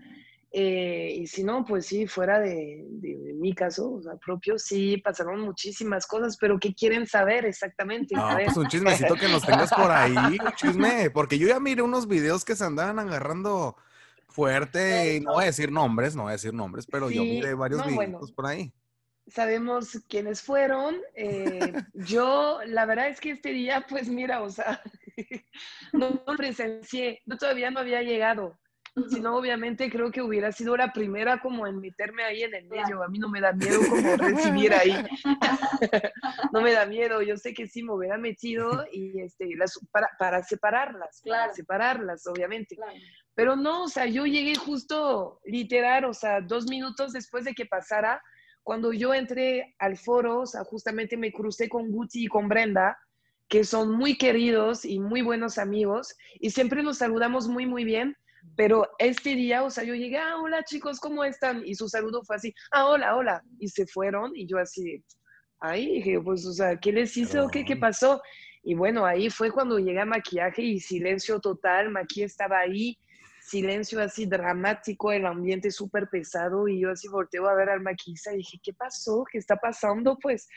Eh, 0.51 1.15
y 1.19 1.27
si 1.27 1.45
no, 1.45 1.65
pues 1.65 1.87
sí, 1.87 2.07
fuera 2.07 2.41
de, 2.41 2.87
mi 3.35 3.55
caso, 3.55 3.93
o 3.93 4.03
sea, 4.03 4.17
propio, 4.17 4.59
sí 4.59 4.97
pasaron 4.97 5.41
muchísimas 5.41 6.07
cosas, 6.07 6.39
pero 6.39 6.59
¿qué 6.59 6.75
quieren 6.75 7.07
saber 7.07 7.45
exactamente? 7.45 8.15
No, 8.15 8.29
pues 8.33 8.57
un 8.57 8.69
chismecito 8.69 9.15
que 9.15 9.29
nos 9.29 9.45
tengas 9.45 9.73
por 9.73 9.91
ahí, 9.91 10.15
un 10.15 10.53
chisme, 10.57 11.11
porque 11.11 11.39
yo 11.39 11.49
ya 11.49 11.61
miré 11.61 11.83
unos 11.83 12.09
videos 12.09 12.45
que 12.45 12.57
se 12.57 12.65
andaban 12.65 12.99
agarrando 12.99 13.77
fuerte, 14.29 15.17
y 15.17 15.21
no 15.21 15.35
voy 15.35 15.45
a 15.45 15.47
decir 15.47 15.71
nombres, 15.71 16.17
no 16.17 16.23
voy 16.23 16.31
a 16.31 16.33
decir 16.33 16.55
nombres, 16.55 16.87
pero 16.87 17.11
yo 17.11 17.23
miré 17.23 17.55
varios 17.55 17.87
videos 17.87 18.33
por 18.33 18.47
ahí 18.47 18.73
sabemos 19.31 19.99
quiénes 20.09 20.43
fueron. 20.43 20.97
Eh, 21.15 21.73
yo, 21.95 22.61
la 22.67 22.87
verdad 22.87 23.09
es 23.09 23.21
que 23.21 23.31
este 23.31 23.51
día, 23.51 23.87
pues 23.89 24.09
mira, 24.09 24.43
o 24.43 24.51
sea, 24.51 24.81
no 25.93 26.25
presencié, 26.37 27.21
yo 27.27 27.37
todavía 27.37 27.71
no 27.71 27.81
había 27.81 28.03
llegado. 28.03 28.59
Si 29.09 29.21
no, 29.21 29.37
obviamente 29.37 29.91
creo 29.91 30.11
que 30.11 30.23
hubiera 30.23 30.51
sido 30.53 30.77
la 30.77 30.93
primera 30.93 31.41
como 31.41 31.67
en 31.67 31.81
meterme 31.81 32.25
ahí 32.25 32.43
en 32.43 32.55
el 32.55 32.67
medio. 32.69 33.03
A 33.03 33.09
mí 33.09 33.19
no 33.19 33.29
me 33.29 33.41
da 33.41 33.53
miedo 33.53 33.79
como 33.89 34.17
recibir 34.17 34.73
ahí. 34.75 34.93
no 36.53 36.61
me 36.61 36.73
da 36.73 36.87
miedo. 36.87 37.23
Yo 37.23 37.37
sé 37.37 37.55
que 37.55 37.69
sí 37.69 37.83
me 37.83 37.93
hubiera 37.93 38.19
metido 38.19 38.85
y 38.93 39.21
este, 39.21 39.55
las, 39.57 39.79
para, 39.93 40.09
para 40.19 40.43
separarlas, 40.43 41.23
para 41.25 41.53
separarlas, 41.53 42.27
obviamente. 42.27 42.77
Pero 43.35 43.57
no, 43.57 43.85
o 43.85 43.89
sea, 43.89 44.07
yo 44.07 44.27
llegué 44.27 44.57
justo 44.57 45.41
literal, 45.45 46.07
o 46.07 46.15
sea, 46.15 46.41
dos 46.41 46.67
minutos 46.67 47.13
después 47.13 47.45
de 47.45 47.55
que 47.55 47.67
pasara, 47.67 48.21
cuando 48.63 48.93
yo 48.93 49.15
entré 49.15 49.75
al 49.79 49.97
foro, 49.97 50.41
o 50.41 50.47
sea, 50.47 50.65
justamente 50.65 51.17
me 51.17 51.33
crucé 51.33 51.69
con 51.69 51.91
Guti 51.91 52.25
y 52.25 52.29
con 52.29 52.49
Brenda, 52.49 52.99
que 53.49 53.65
son 53.65 53.93
muy 53.93 54.17
queridos 54.17 54.85
y 54.85 55.01
muy 55.01 55.23
buenos 55.23 55.59
amigos, 55.59 56.15
y 56.39 56.51
siempre 56.51 56.83
nos 56.83 56.99
saludamos 56.99 57.49
muy, 57.49 57.67
muy 57.67 57.85
bien, 57.85 58.17
pero 58.57 58.89
este 58.99 59.35
día, 59.35 59.63
o 59.63 59.71
sea, 59.71 59.85
yo 59.85 59.95
llegué, 59.95 60.19
ah, 60.19 60.37
hola 60.41 60.63
chicos, 60.65 61.01
¿cómo 61.01 61.25
están? 61.25 61.63
Y 61.65 61.75
su 61.75 61.89
saludo 61.89 62.23
fue 62.25 62.37
así, 62.37 62.55
ah, 62.73 62.87
hola, 62.87 63.17
hola, 63.17 63.43
y 63.59 63.69
se 63.69 63.87
fueron, 63.87 64.33
y 64.35 64.47
yo 64.47 64.59
así, 64.59 65.03
ahí 65.61 65.87
dije, 65.95 66.21
pues, 66.21 66.45
o 66.47 66.53
sea, 66.53 66.77
¿qué 66.77 66.93
les 66.93 67.17
hice 67.17 67.41
o 67.41 67.49
qué, 67.49 67.65
qué 67.65 67.77
pasó? 67.77 68.21
Y 68.63 68.75
bueno, 68.75 69.07
ahí 69.07 69.31
fue 69.31 69.51
cuando 69.51 69.79
llegué 69.79 70.01
a 70.01 70.05
maquillaje 70.05 70.63
y 70.63 70.81
silencio 70.81 71.41
total, 71.41 71.91
Maqui 71.91 72.23
estaba 72.23 72.59
ahí, 72.59 72.99
silencio 73.49 74.01
así 74.01 74.27
dramático, 74.27 75.11
el 75.11 75.25
ambiente 75.27 75.71
súper 75.71 76.09
pesado 76.09 76.69
y 76.69 76.81
yo 76.81 76.91
así 76.91 77.09
volteo 77.09 77.49
a 77.49 77.55
ver 77.55 77.71
al 77.71 77.81
maquillista 77.81 78.33
y 78.33 78.39
dije, 78.39 78.61
¿qué 78.63 78.75
pasó? 78.75 79.25
¿Qué 79.31 79.39
está 79.39 79.57
pasando? 79.57 80.19
Pues 80.21 80.49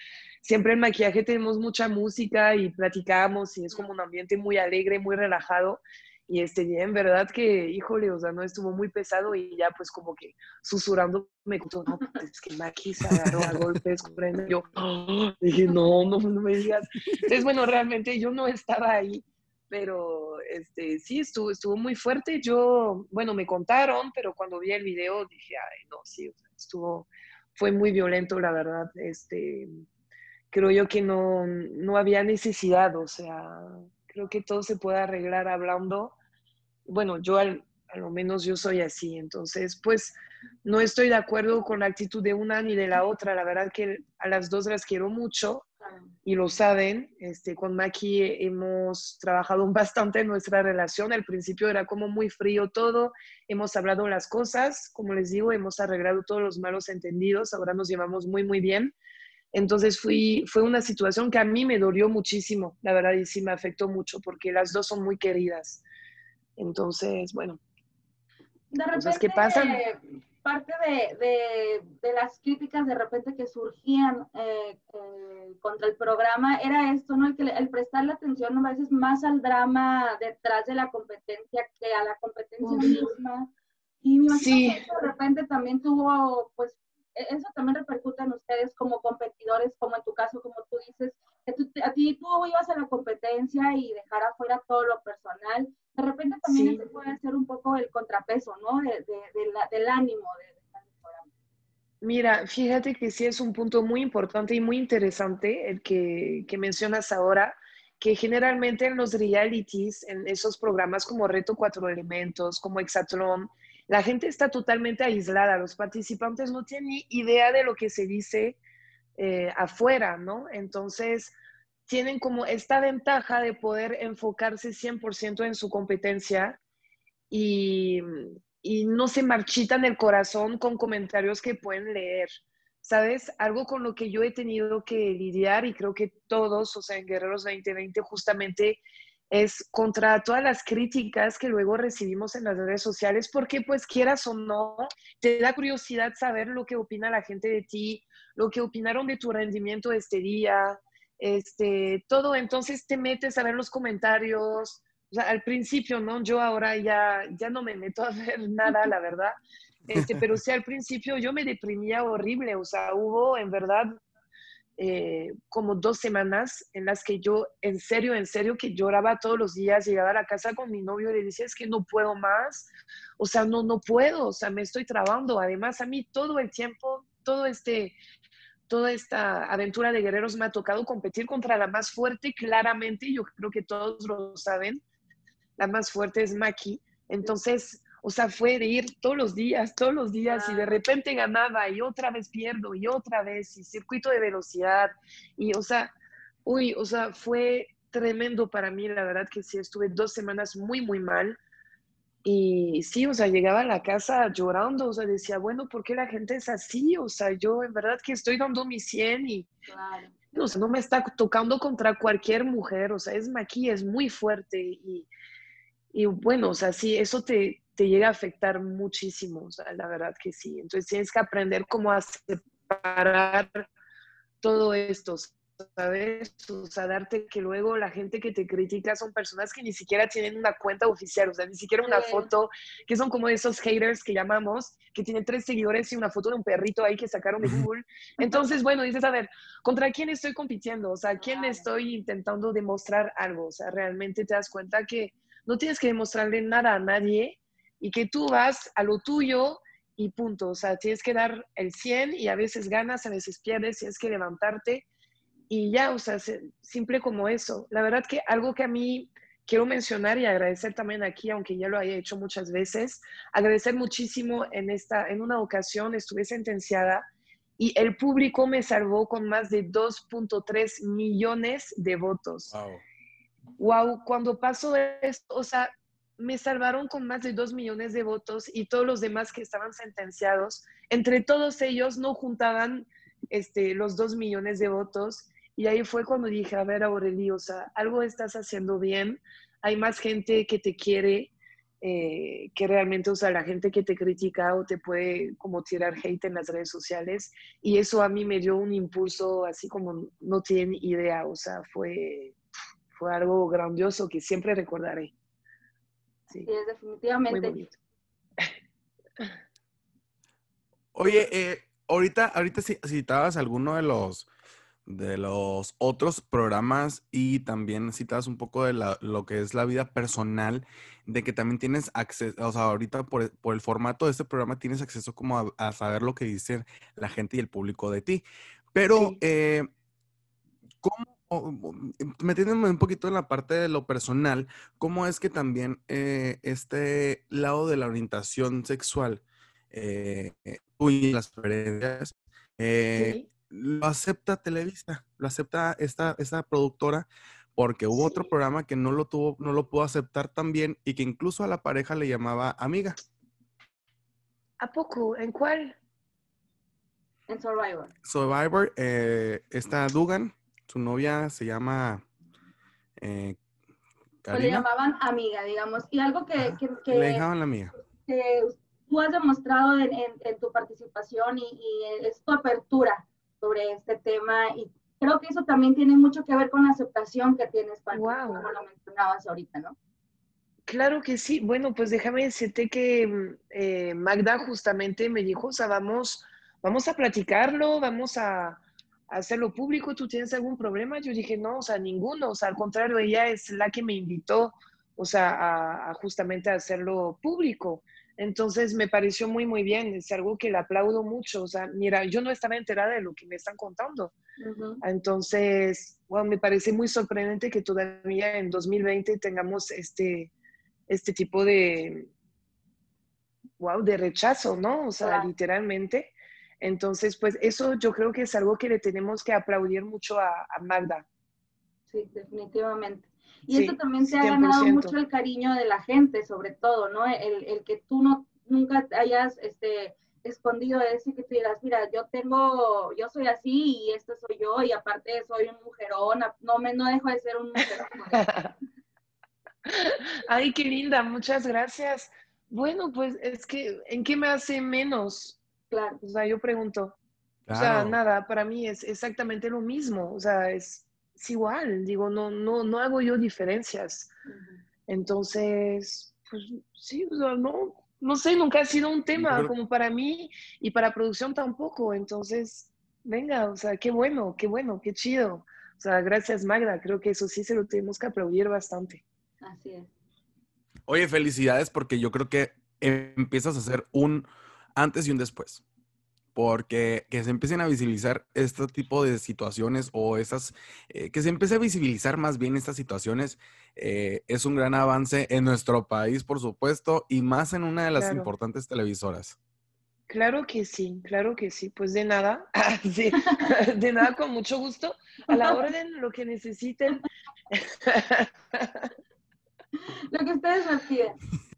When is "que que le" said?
366.25-367.07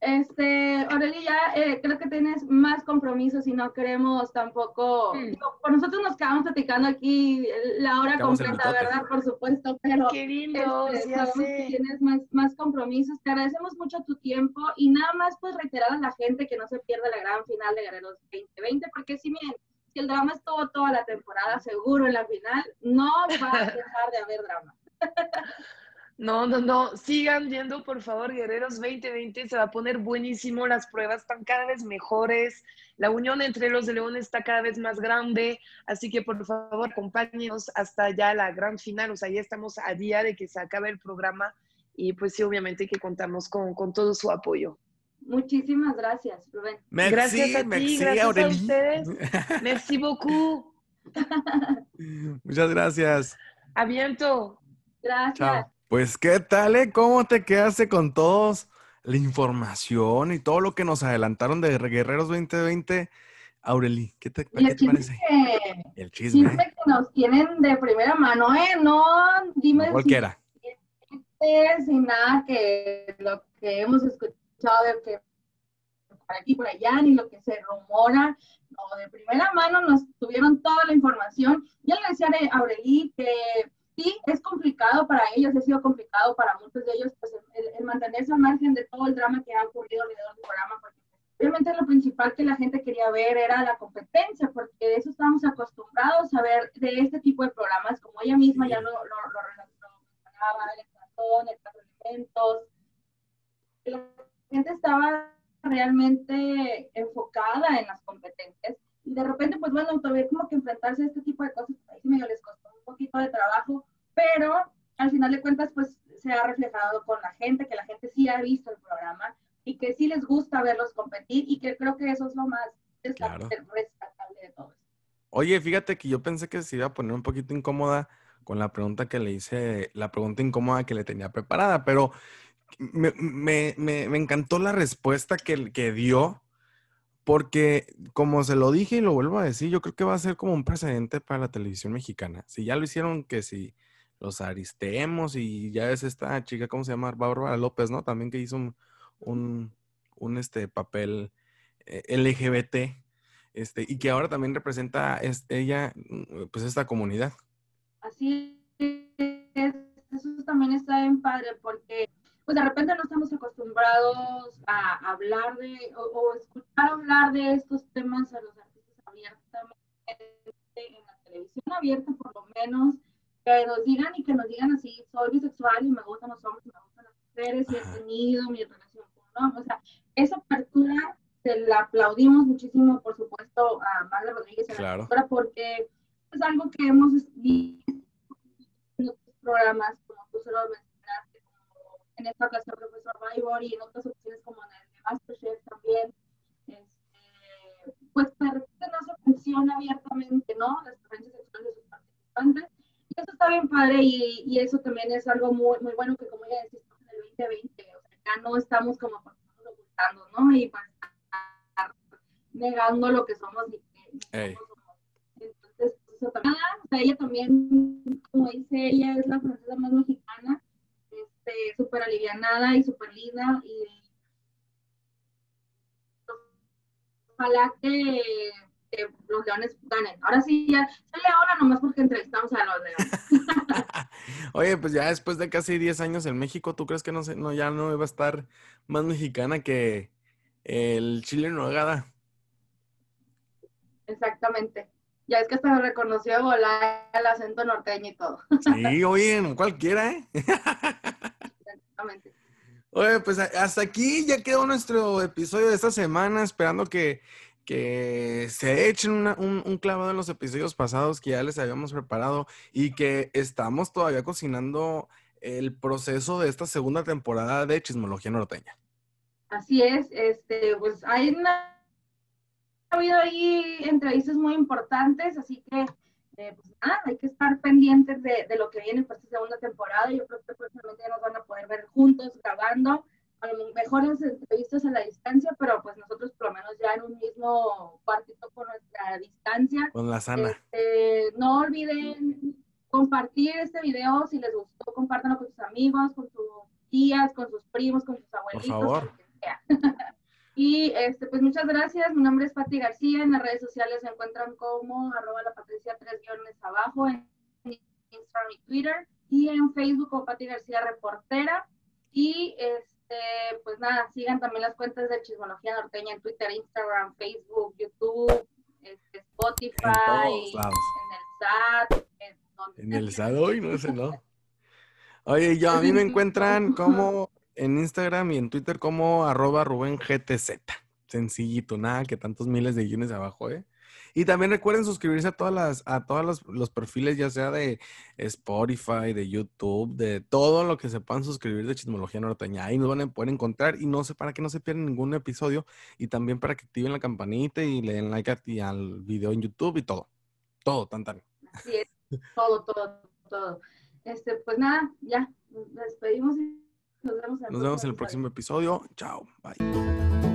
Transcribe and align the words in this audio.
Este, 0.06 0.86
Aurelia, 0.90 1.22
ya 1.22 1.62
eh, 1.62 1.80
creo 1.82 1.98
que 1.98 2.10
tienes 2.10 2.44
más 2.50 2.84
compromisos 2.84 3.48
y 3.48 3.54
no 3.54 3.72
queremos 3.72 4.34
tampoco, 4.34 5.14
mm. 5.16 5.36
por 5.62 5.72
nosotros 5.72 6.04
nos 6.04 6.18
quedamos 6.18 6.44
platicando 6.44 6.90
aquí 6.90 7.48
la 7.80 8.02
hora 8.02 8.20
completa, 8.20 8.72
¿verdad? 8.72 9.04
Por 9.08 9.24
supuesto, 9.24 9.80
pero 9.82 10.08
Qué 10.12 10.28
lindo, 10.28 10.90
este, 10.90 11.10
que 11.10 11.66
tienes 11.70 12.02
más, 12.02 12.20
más 12.32 12.54
compromisos. 12.56 13.18
Te 13.24 13.32
agradecemos 13.32 13.78
mucho 13.78 14.04
tu 14.06 14.16
tiempo 14.18 14.62
y 14.76 14.90
nada 14.90 15.14
más 15.14 15.38
pues 15.40 15.56
reiterar 15.56 15.94
a 15.94 15.98
la 15.98 16.12
gente 16.12 16.48
que 16.48 16.58
no 16.58 16.68
se 16.68 16.80
pierda 16.80 17.10
la 17.10 17.22
gran 17.22 17.46
final 17.46 17.74
de 17.74 17.82
Guerreros 17.84 18.18
2020, 18.32 18.88
porque 18.94 19.18
si 19.18 19.32
miren, 19.32 19.56
si 19.94 20.00
el 20.00 20.08
drama 20.08 20.34
estuvo 20.34 20.68
toda 20.70 20.92
la 20.92 21.06
temporada, 21.06 21.60
seguro 21.60 22.08
en 22.08 22.14
la 22.14 22.26
final, 22.26 22.64
no 22.82 23.10
va 23.42 23.52
a 23.52 23.66
dejar 23.66 24.12
de 24.12 24.18
haber 24.18 24.42
drama. 24.44 24.76
No, 26.18 26.48
no, 26.48 26.60
no. 26.60 26.96
Sigan 26.96 27.50
yendo, 27.50 27.84
por 27.84 28.02
favor, 28.02 28.34
Guerreros 28.34 28.80
2020. 28.80 29.50
Se 29.50 29.58
va 29.58 29.64
a 29.64 29.72
poner 29.72 29.98
buenísimo. 29.98 30.68
Las 30.68 30.88
pruebas 30.88 31.22
están 31.22 31.44
cada 31.44 31.66
vez 31.66 31.84
mejores. 31.84 32.64
La 32.98 33.10
unión 33.10 33.42
entre 33.42 33.70
los 33.70 33.86
de 33.86 33.94
León 33.94 34.16
está 34.16 34.44
cada 34.44 34.62
vez 34.62 34.78
más 34.78 35.00
grande. 35.00 35.60
Así 35.86 36.10
que, 36.10 36.22
por 36.22 36.46
favor, 36.46 36.92
acompáñenos 36.92 37.72
hasta 37.76 38.12
ya 38.12 38.34
la 38.34 38.52
gran 38.52 38.78
final. 38.78 39.12
O 39.12 39.18
sea, 39.18 39.30
ya 39.30 39.42
estamos 39.42 39.78
a 39.78 39.94
día 39.96 40.24
de 40.24 40.36
que 40.36 40.48
se 40.48 40.60
acabe 40.60 40.90
el 40.90 41.00
programa. 41.00 41.54
Y 41.96 42.14
pues 42.14 42.34
sí, 42.36 42.44
obviamente 42.44 42.88
que 42.88 43.00
contamos 43.00 43.50
con, 43.50 43.74
con 43.74 43.94
todo 43.94 44.14
su 44.14 44.32
apoyo. 44.32 44.78
Muchísimas 45.26 45.96
gracias, 45.96 46.50
Rubén. 46.52 46.78
gracias 46.90 47.56
a 47.56 47.62
ti, 47.62 47.68
merci, 47.68 47.98
gracias 47.98 48.38
a 48.38 48.48
ustedes. 48.48 49.08
Merci 49.64 49.98
beaucoup. 49.98 50.74
Muchas 52.44 52.70
gracias. 52.70 53.38
A 53.76 53.86
viento. 53.86 54.60
Gracias. 55.02 55.38
Chao. 55.38 55.74
Pues, 55.94 56.18
¿qué 56.18 56.40
tal, 56.40 56.76
eh? 56.76 56.92
¿Cómo 56.92 57.24
te 57.26 57.46
quedaste 57.46 57.88
con 57.88 58.16
todos 58.16 58.68
la 59.04 59.16
información 59.16 60.34
y 60.34 60.40
todo 60.40 60.60
lo 60.60 60.74
que 60.74 60.86
nos 60.86 61.04
adelantaron 61.04 61.62
de 61.62 61.78
Guerreros 61.78 62.30
2020? 62.30 63.12
Aureli, 63.62 64.16
¿qué 64.20 64.32
te, 64.32 64.46
qué 64.46 64.74
te 64.74 64.86
parece? 64.88 65.20
que, 65.30 66.02
El 66.02 66.10
chisme, 66.10 66.50
chisme 66.50 66.66
que 66.66 66.92
nos 66.92 67.14
tienen 67.14 67.62
de 67.62 67.78
primera 67.78 68.16
mano, 68.16 68.56
¿eh? 68.56 68.76
No, 68.82 69.06
dime 69.54 69.84
no 69.84 69.90
si 69.90 69.92
cualquiera. 69.92 70.40
es 71.40 71.88
y 71.88 72.00
nada 72.00 72.44
que 72.48 73.16
lo 73.20 73.44
que 73.60 73.82
hemos 73.82 74.02
escuchado 74.02 74.86
de 74.86 75.02
que 75.04 75.20
por 76.10 76.38
aquí 76.42 76.56
por 76.56 76.66
allá 76.66 77.04
ni 77.04 77.14
lo 77.14 77.30
que 77.30 77.40
se 77.40 77.60
rumora 77.62 78.36
no 78.72 78.98
de 78.98 79.10
primera 79.10 79.52
mano 79.54 79.82
nos 79.82 80.02
tuvieron 80.18 80.60
toda 80.60 80.86
la 80.88 80.94
información 80.94 81.64
ya 81.84 81.98
le 81.98 82.08
decía 82.10 82.30
a 82.52 82.58
Aureli 82.58 83.14
que 83.16 83.28
sí 83.96 84.18
es 84.26 84.42
complicado 84.64 85.06
para 85.08 85.24
ellos 85.36 85.54
ha 85.58 85.62
sido 85.62 85.82
complicado 85.82 86.36
para 86.36 86.58
muchos 86.58 86.86
de 86.86 86.92
ellos 86.94 87.12
pues 87.20 87.34
el, 87.56 87.66
el 87.78 87.84
mantenerse 87.84 88.32
al 88.32 88.40
margen 88.40 88.74
de 88.74 88.86
todo 88.86 89.08
el 89.08 89.16
drama 89.16 89.44
que 89.44 89.54
ha 89.54 89.66
ocurrido 89.66 90.04
alrededor 90.04 90.36
del 90.36 90.46
programa 90.46 90.80
porque 90.80 91.00
obviamente 91.38 91.74
lo 91.74 91.86
principal 91.86 92.34
que 92.34 92.46
la 92.46 92.56
gente 92.56 92.82
quería 92.82 93.12
ver 93.12 93.36
era 93.38 93.62
la 93.64 93.78
competencia 93.78 94.50
porque 94.54 94.88
de 94.88 94.96
eso 94.96 95.10
estábamos 95.10 95.44
acostumbrados 95.44 96.34
a 96.34 96.42
ver 96.42 96.72
de 96.76 97.00
este 97.02 97.20
tipo 97.20 97.44
de 97.44 97.52
programas 97.52 98.00
como 98.00 98.22
ella 98.24 98.38
misma 98.38 98.66
Sí. 98.66 98.72
ya 98.72 98.80
lo, 98.80 98.92
lo, 98.92 99.00
lo, 99.00 99.40
mencionaba 99.58 100.64
el 100.78 100.86
corazón, 100.94 101.50
el 101.50 101.60
cuatro 101.62 101.82
elementos. 102.06 102.62
La 103.84 104.02
gente 104.50 104.72
estaba 104.72 105.34
realmente 105.62 106.90
enfocada 106.94 107.80
en 107.80 107.88
las 107.88 108.02
competencias 108.04 108.78
y 109.04 109.14
de 109.14 109.24
repente, 109.26 109.58
pues 109.60 109.74
bueno, 109.74 110.00
todavía 110.00 110.30
como 110.30 110.48
que 110.48 110.56
enfrentarse 110.56 111.04
a 111.04 111.08
este 111.08 111.22
tipo 111.22 111.44
de 111.44 111.54
cosas, 111.54 111.76
ahí 111.90 112.00
sí 112.02 112.08
medio 112.08 112.28
les 112.28 112.42
costó 112.42 112.70
un 112.70 112.86
poquito 112.86 113.18
de 113.18 113.28
trabajo, 113.28 113.86
pero 114.16 114.56
al 114.98 115.12
final 115.12 115.32
de 115.32 115.42
cuentas, 115.42 115.72
pues 115.74 115.98
se 116.20 116.32
ha 116.32 116.46
reflejado 116.48 117.04
con 117.06 117.20
la 117.22 117.32
gente, 117.34 117.68
que 117.68 117.76
la 117.76 117.86
gente 117.86 118.10
sí 118.10 118.30
ha 118.30 118.42
visto 118.42 118.72
el 118.72 118.78
programa 118.78 119.36
y 119.66 119.78
que 119.78 119.94
sí 119.94 120.08
les 120.08 120.26
gusta 120.26 120.62
verlos 120.62 120.94
competir 120.94 121.46
y 121.48 121.60
que 121.60 121.76
creo 121.78 121.98
que 121.98 122.10
eso 122.12 122.28
es 122.28 122.36
lo 122.36 122.48
más 122.48 122.70
Claro. 123.16 123.50
rescatable 123.50 124.40
de 124.42 124.50
todo. 124.56 124.74
Oye, 125.30 125.60
fíjate 125.60 125.98
que 125.98 126.08
yo 126.08 126.22
pensé 126.22 126.48
que 126.48 126.62
se 126.62 126.76
iba 126.78 126.86
a 126.88 126.94
poner 126.94 127.14
un 127.14 127.24
poquito 127.24 127.54
incómoda 127.54 128.08
con 128.44 128.60
la 128.60 128.72
pregunta 128.72 129.08
que 129.08 129.20
le 129.20 129.32
hice, 129.32 129.90
la 129.94 130.12
pregunta 130.12 130.42
incómoda 130.42 130.86
que 130.86 130.94
le 130.94 131.04
tenía 131.04 131.32
preparada, 131.32 131.84
pero 131.86 132.12
me, 132.78 133.14
me- 133.18 133.74
me- 133.78 134.10
me 134.10 134.18
encantó 134.18 134.60
la 134.60 134.72
respuesta 134.72 135.38
que, 135.38 135.72
que 135.72 135.92
dio, 135.92 136.44
porque 137.24 137.88
como 138.14 138.44
se 138.44 138.56
lo 138.56 138.72
dije 138.72 138.98
y 138.98 139.02
lo 139.02 139.14
vuelvo 139.14 139.40
a 139.40 139.44
decir, 139.46 139.70
yo 139.70 139.82
creo 139.82 139.96
que 139.96 140.04
va 140.04 140.14
a 140.16 140.20
ser 140.20 140.36
como 140.36 140.54
un 140.54 140.64
precedente 140.66 141.22
para 141.22 141.40
la 141.42 141.52
televisión 141.52 141.94
mexicana. 141.94 142.44
Si 142.48 142.66
ya 142.66 142.76
lo 142.76 142.84
hicieron, 142.84 143.24
que 143.24 143.42
si 143.44 143.74
los 144.24 144.40
aristemos 144.40 145.36
y 145.36 145.70
ya 145.72 145.92
es 145.92 146.02
esta 146.04 146.42
chica, 146.46 146.70
¿cómo 146.70 146.86
se 146.86 146.94
llama? 146.94 147.12
Bárbara 147.12 147.58
López, 147.58 147.92
¿no? 147.92 148.04
También 148.04 148.32
que 148.32 148.40
hizo 148.40 148.56
un, 149.20 149.74
un, 150.16 150.38
este, 150.38 150.70
papel 150.70 151.32
eh, 151.86 152.04
LGBT 152.08 152.96
este, 153.54 153.86
y 153.88 154.00
que 154.00 154.10
ahora 154.10 154.30
también 154.30 154.56
representa 154.56 155.18
es, 155.18 155.46
ella, 155.50 155.92
mm, 155.96 156.46
pues 156.54 156.64
esta 156.64 156.88
comunidad. 156.88 157.34
Así 158.00 158.66
es, 158.80 159.76
eso 160.12 160.30
también 160.46 160.72
está 160.72 161.02
bien 161.02 161.22
padre 161.22 161.48
porque 161.62 162.10
pues 162.46 162.56
de 162.56 162.64
repente 162.64 162.96
no 162.96 163.04
estamos 163.04 163.32
acostumbrados 163.34 164.62
a 164.68 165.12
hablar 165.12 165.58
de 165.58 165.78
o, 165.98 166.02
o 166.02 166.36
escuchar 166.36 166.92
hablar 166.92 167.34
de 167.34 167.56
estos 167.56 167.86
temas 167.92 168.34
a 168.34 168.42
los 168.42 168.58
artistas 168.58 168.96
abiertamente 169.06 169.78
en 170.76 171.06
la 171.06 171.18
televisión 171.26 171.64
abierta 171.78 172.12
por 172.14 172.34
lo 172.36 172.46
menos 172.56 172.96
que 173.46 173.66
nos 173.68 173.84
digan 173.84 174.14
y 174.16 174.24
que 174.24 174.34
nos 174.34 174.48
digan 174.48 174.72
así 174.72 175.04
soy 175.12 175.30
bisexual 175.32 175.86
y 175.86 175.92
me 175.92 176.02
gustan 176.04 176.30
los 176.30 176.44
hombres 176.46 176.66
y 176.66 176.70
me 176.70 176.80
gustan 176.86 177.06
las 177.06 177.14
mujeres 177.28 177.68
y 177.70 177.76
he 177.76 178.00
tenido 178.00 178.50
mi 178.50 178.64
relación 178.64 179.06
con 179.34 179.44
hombre 179.44 179.62
o 179.62 179.64
sea 179.66 179.82
esa 180.16 180.38
apertura 180.38 181.18
se 181.44 181.60
la 181.62 181.80
aplaudimos 181.82 182.46
muchísimo 182.46 183.02
por 183.02 183.18
supuesto 183.18 183.82
a 183.82 184.06
Magda 184.06 184.32
Rodríguez 184.34 184.70
en 184.70 184.76
la 184.76 184.80
Claro. 184.80 185.08
productora, 185.10 185.28
porque 185.28 185.90
es 186.32 186.42
algo 186.42 186.72
que 186.72 186.88
hemos 186.88 187.12
visto 187.36 187.92
en 188.98 189.10
otros 189.10 189.36
programas, 189.42 189.94
como 190.08 190.26
tú 190.32 190.40
se 190.44 190.52
lo 190.52 190.60
mencionaste, 190.70 191.40
como 191.42 191.98
en 192.18 192.28
esta 192.28 192.48
ocasión 192.48 192.78
fue 192.80 193.02
Survivor 193.02 193.62
y 193.64 193.74
en 193.74 193.82
otras 193.82 194.06
ocasiones 194.06 194.40
como 194.46 194.60
en 194.64 194.70
el 194.72 194.96
de 194.96 195.02
Masterchef 195.04 195.60
también, 195.70 196.14
este, 196.68 196.88
pues 198.14 198.28
repente 198.40 198.86
no 198.92 199.00
se 199.06 199.30
menciona 199.30 199.76
abiertamente, 199.76 200.56
¿no? 200.58 200.82
Las 200.86 200.96
preferencias 200.98 201.36
sexuales 201.36 201.76
de 201.76 201.82
sus 201.82 201.90
participantes. 201.90 202.83
Y 203.16 203.22
eso 203.22 203.32
está 203.32 203.48
bien 203.50 203.68
padre 203.68 204.00
y, 204.02 204.44
y 204.46 204.60
eso 204.60 204.80
también 204.80 205.12
es 205.12 205.28
algo 205.28 205.54
muy, 205.54 205.78
muy 205.82 205.94
bueno 205.94 206.16
que 206.18 206.28
como 206.28 206.44
ya 206.50 206.64
decís, 206.64 206.80
estamos 206.80 207.04
en 207.04 207.16
el 207.16 207.22
2020, 207.38 207.84
o 207.84 208.08
sea, 208.08 208.18
ya 208.26 208.42
no 208.42 208.58
estamos 208.58 208.98
como 208.98 209.18
ocultando, 209.18 210.26
¿no? 210.38 210.56
Y 210.56 210.70
pues 210.70 210.84
estar 211.70 211.96
negando 212.54 213.12
lo 213.12 213.26
que 213.26 213.36
somos 213.36 213.68
y 213.68 213.72
que 213.72 214.56
somos. 214.56 214.70
Entonces, 215.40 215.74
pues, 215.78 215.94
eso 216.16 216.32
también, 216.32 216.56
o 216.84 216.88
sea, 216.88 217.00
ella 217.00 217.16
también, 217.16 218.22
como 218.32 218.50
dice 218.50 218.88
ella, 218.88 219.18
es 219.18 219.28
la 219.28 219.40
francesa 219.40 219.76
más 219.76 219.92
mexicana, 219.92 220.62
este, 221.12 221.54
súper 221.78 222.04
alivianada 222.04 222.76
y 222.76 222.84
súper 222.84 223.14
linda 223.14 223.62
y 223.64 224.04
ojalá 227.38 227.74
que, 227.82 228.22
que 228.96 229.08
los 229.28 229.46
leones 229.46 229.76
ganen. 229.84 230.16
Ahora 230.22 230.42
sí, 230.42 230.68
ya 230.70 230.88
soy 230.88 231.22
leona 231.22 231.56
nomás 231.60 231.80
porque 231.80 232.02
entrevistamos 232.02 232.52
a 232.54 232.66
los 232.66 232.76
leones. 232.84 233.20
Oye, 234.54 234.78
pues 234.78 234.94
ya 234.94 235.10
después 235.10 235.38
de 235.38 235.50
casi 235.50 235.78
10 235.78 236.02
años 236.02 236.26
en 236.26 236.38
México, 236.38 236.76
¿tú 236.76 236.86
crees 236.86 237.04
que 237.04 237.12
no, 237.12 237.24
se, 237.24 237.36
no 237.36 237.54
ya 237.54 237.72
no 237.72 237.92
iba 237.92 238.04
a 238.04 238.06
estar 238.06 238.46
más 238.88 239.04
mexicana 239.04 239.62
que 239.62 240.12
el 240.64 241.24
chile 241.26 241.48
en 241.48 241.56
nogada? 241.56 242.06
Exactamente. 244.08 244.90
Ya 245.28 245.40
es 245.40 245.48
que 245.48 245.56
hasta 245.56 245.74
me 245.74 245.82
reconoció 245.82 246.44
volar 246.44 247.10
el 247.14 247.26
acento 247.26 247.64
norteño 247.64 248.10
y 248.10 248.16
todo. 248.16 248.40
Sí, 248.62 249.04
oye, 249.04 249.42
no 249.42 249.56
cualquiera, 249.56 250.12
¿eh? 250.12 250.28
Exactamente. 250.34 252.34
Oye, 252.92 253.20
pues 253.22 253.40
hasta 253.40 253.82
aquí 253.82 254.26
ya 254.28 254.44
quedó 254.44 254.68
nuestro 254.68 255.22
episodio 255.22 255.70
de 255.70 255.76
esta 255.76 255.90
semana, 255.90 256.44
esperando 256.44 256.86
que, 256.86 257.22
que 257.66 258.48
se 258.50 258.90
echen 258.90 259.12
una- 259.12 259.36
un, 259.38 259.64
un 259.66 259.78
clavado 259.78 260.12
en 260.12 260.18
los 260.18 260.30
episodios 260.30 260.76
pasados 260.76 261.22
que 261.22 261.32
ya 261.32 261.44
les 261.44 261.60
habíamos 261.60 261.94
preparado 261.94 262.48
y 262.72 262.94
que 262.94 263.30
estamos 263.34 263.94
todavía 263.94 264.24
cocinando 264.24 265.08
el 265.42 265.74
proceso 265.74 266.40
de 266.40 266.50
esta 266.50 266.66
segunda 266.66 267.04
temporada 267.04 267.66
de 267.66 267.82
Chismología 267.82 268.32
Norteña. 268.32 268.78
Así 269.50 269.82
es, 269.84 270.08
este, 270.12 270.76
pues 270.78 271.04
hay 271.06 271.30
una, 271.30 271.78
ha 272.90 272.96
habido 272.96 273.20
ahí 273.20 273.78
entrevistas 273.82 274.36
muy 274.36 274.56
importantes, 274.56 275.38
así 275.38 275.64
que 275.70 275.86
eh, 276.38 276.54
pues 276.56 276.74
nada, 276.82 277.00
hay 277.06 277.18
que 277.18 277.28
estar 277.28 277.60
pendientes 277.60 278.24
de, 278.24 278.48
lo 278.58 278.72
que 278.72 278.82
viene 278.82 279.04
para 279.04 279.20
esta 279.20 279.30
segunda 279.30 279.58
temporada. 279.60 280.10
Yo 280.12 280.26
creo 280.26 280.40
que 280.48 280.56
próximamente 280.56 281.04
ya 281.04 281.10
nos 281.10 281.22
van 281.22 281.36
a 281.36 281.44
poder 281.44 281.68
ver 281.68 281.86
juntos 281.94 282.32
grabando, 282.44 283.06
a 283.44 283.54
lo 283.54 283.74
mejor 283.74 284.06
las 284.06 284.22
entrevistas 284.22 284.86
a 284.86 284.92
la 284.92 285.02
distancia, 285.02 285.56
pero 285.60 285.82
pues 285.82 285.98
nosotros 285.98 286.32
por 286.32 286.48
lo 286.48 286.54
menos 286.54 286.72
ya 286.80 286.94
en 286.94 287.04
un 287.04 287.20
mismo 287.20 288.00
cuartito 288.06 288.50
con 288.52 288.68
nuestra 288.68 289.18
distancia. 289.18 289.90
Con 289.92 290.10
la 290.10 290.22
sana. 290.22 290.50
Este, 290.50 291.34
no 291.38 291.60
olviden 291.60 292.56
compartir 292.90 293.52
este 293.58 293.82
video 293.82 294.26
si 294.28 294.40
les 294.40 294.54
gustó, 294.54 294.94
compártanlo 294.94 295.38
con 295.40 295.48
sus 295.48 295.60
amigos, 295.60 296.14
con 296.14 296.30
sus 296.30 296.46
tías, 296.90 297.34
con 297.34 297.50
sus 297.50 297.64
primos, 297.66 298.06
con 298.06 298.18
sus 298.18 298.34
abuelitos, 298.34 298.68
favor. 298.68 299.08
con 299.08 299.18
quien 299.18 299.28
sea. 299.42 299.62
y 300.56 300.94
este, 300.96 301.28
pues 301.28 301.42
muchas 301.42 301.66
gracias. 301.66 302.14
Mi 302.16 302.24
nombre 302.24 302.46
es 302.46 302.54
Pati 302.54 302.80
García. 302.80 303.24
En 303.24 303.32
las 303.34 303.42
redes 303.42 303.60
sociales 303.60 304.00
se 304.02 304.08
encuentran 304.08 304.56
como 304.56 305.12
arroba 305.14 305.44
la 305.44 305.54
Patricia 305.54 305.98
tres 306.00 306.22
guiones 306.22 306.56
abajo 306.62 307.10
en 307.10 307.28
Instagram 307.66 308.52
y 308.54 308.60
Twitter. 308.68 309.08
Y 309.30 309.50
en 309.50 309.74
Facebook 309.74 310.10
como 310.10 310.24
Pati 310.24 310.46
García 310.46 310.80
Reportera. 310.82 311.68
Y 312.12 312.56
este, 312.60 312.93
pues 313.64 313.80
nada, 313.80 314.10
sigan 314.14 314.40
también 314.40 314.62
las 314.62 314.76
cuentas 314.76 315.10
de 315.10 315.22
Chismología 315.22 315.76
Norteña 315.76 316.14
en 316.14 316.22
Twitter, 316.22 316.52
Instagram, 316.52 317.16
Facebook, 317.16 317.76
YouTube, 317.78 318.48
este, 318.82 319.20
Spotify, 319.20 320.52
en 320.52 321.14
el 321.14 321.24
SAT, 321.40 322.06
en, 322.20 322.38
donde 322.58 322.84
En 322.84 322.94
el 322.94 323.12
sea. 323.12 323.28
Sadoy, 323.28 323.62
no 323.62 323.78
sé, 323.78 323.92
no. 323.92 324.12
Oye, 325.26 325.58
yo 325.58 325.72
a 325.72 325.82
mí 325.82 325.92
me 325.92 326.02
encuentran 326.02 326.74
como 326.74 327.30
en 327.56 327.78
Instagram 327.78 328.32
y 328.32 328.38
en 328.38 328.50
Twitter 328.50 328.80
como 328.80 329.26
arroba 329.26 329.64
Rubén 329.64 329.98
GTZ. 329.98 330.60
Sencillito, 331.08 331.78
nada 331.78 332.04
que 332.04 332.18
tantos 332.18 332.48
miles 332.48 332.76
de 332.76 332.86
guiones 332.86 333.12
abajo, 333.12 333.50
¿eh? 333.50 333.64
Y 334.16 334.26
también 334.26 334.52
recuerden 334.52 334.86
suscribirse 334.86 335.28
a 335.28 335.32
todas 335.32 335.54
las, 335.54 335.84
a 335.86 336.06
todos 336.06 336.24
los, 336.24 336.46
los, 336.46 336.70
perfiles, 336.70 337.18
ya 337.18 337.32
sea 337.32 337.50
de 337.50 337.80
Spotify, 338.18 339.12
de 339.14 339.28
YouTube, 339.28 339.96
de 339.96 340.22
todo 340.22 340.64
lo 340.64 340.78
que 340.78 340.90
se 340.90 341.00
puedan 341.00 341.24
suscribir 341.24 341.66
de 341.66 341.74
Chismología 341.74 342.20
Norteña. 342.20 342.66
Ahí 342.66 342.78
nos 342.78 342.90
van 342.90 343.02
a 343.02 343.08
poder 343.08 343.30
encontrar 343.30 343.82
y 343.82 343.88
no 343.88 344.04
sé 344.04 344.14
para 344.14 344.32
que 344.32 344.44
no 344.44 344.50
se 344.50 344.60
pierdan 344.60 344.86
ningún 344.86 345.16
episodio 345.16 345.66
y 345.98 346.08
también 346.08 346.40
para 346.40 346.56
que 346.56 346.66
activen 346.66 346.92
la 346.92 347.00
campanita 347.00 347.64
y 347.64 347.82
le 347.82 347.94
den 347.94 348.12
like 348.12 348.32
a, 348.32 348.70
al 348.70 349.02
video 349.02 349.32
en 349.32 349.42
YouTube 349.42 349.78
y 349.78 349.82
todo. 349.82 350.08
Todo, 350.64 350.88
tan 350.88 351.04
tan. 351.04 351.24
Así 351.52 351.76
es, 351.76 352.20
todo, 352.36 352.64
todo, 352.64 353.02
todo. 353.30 353.62
Este, 354.04 354.36
pues 354.46 354.60
nada, 354.60 354.92
ya, 355.02 355.28
nos 355.50 355.74
despedimos 355.74 356.38
y 356.38 356.62
nos 357.02 357.20
vemos, 357.20 357.40
nos 357.50 357.62
vemos 357.62 357.84
en 357.84 357.90
el 357.90 357.96
próximo 357.96 358.28
episodio. 358.28 358.86
Chao, 358.96 359.26
bye. 359.42 360.33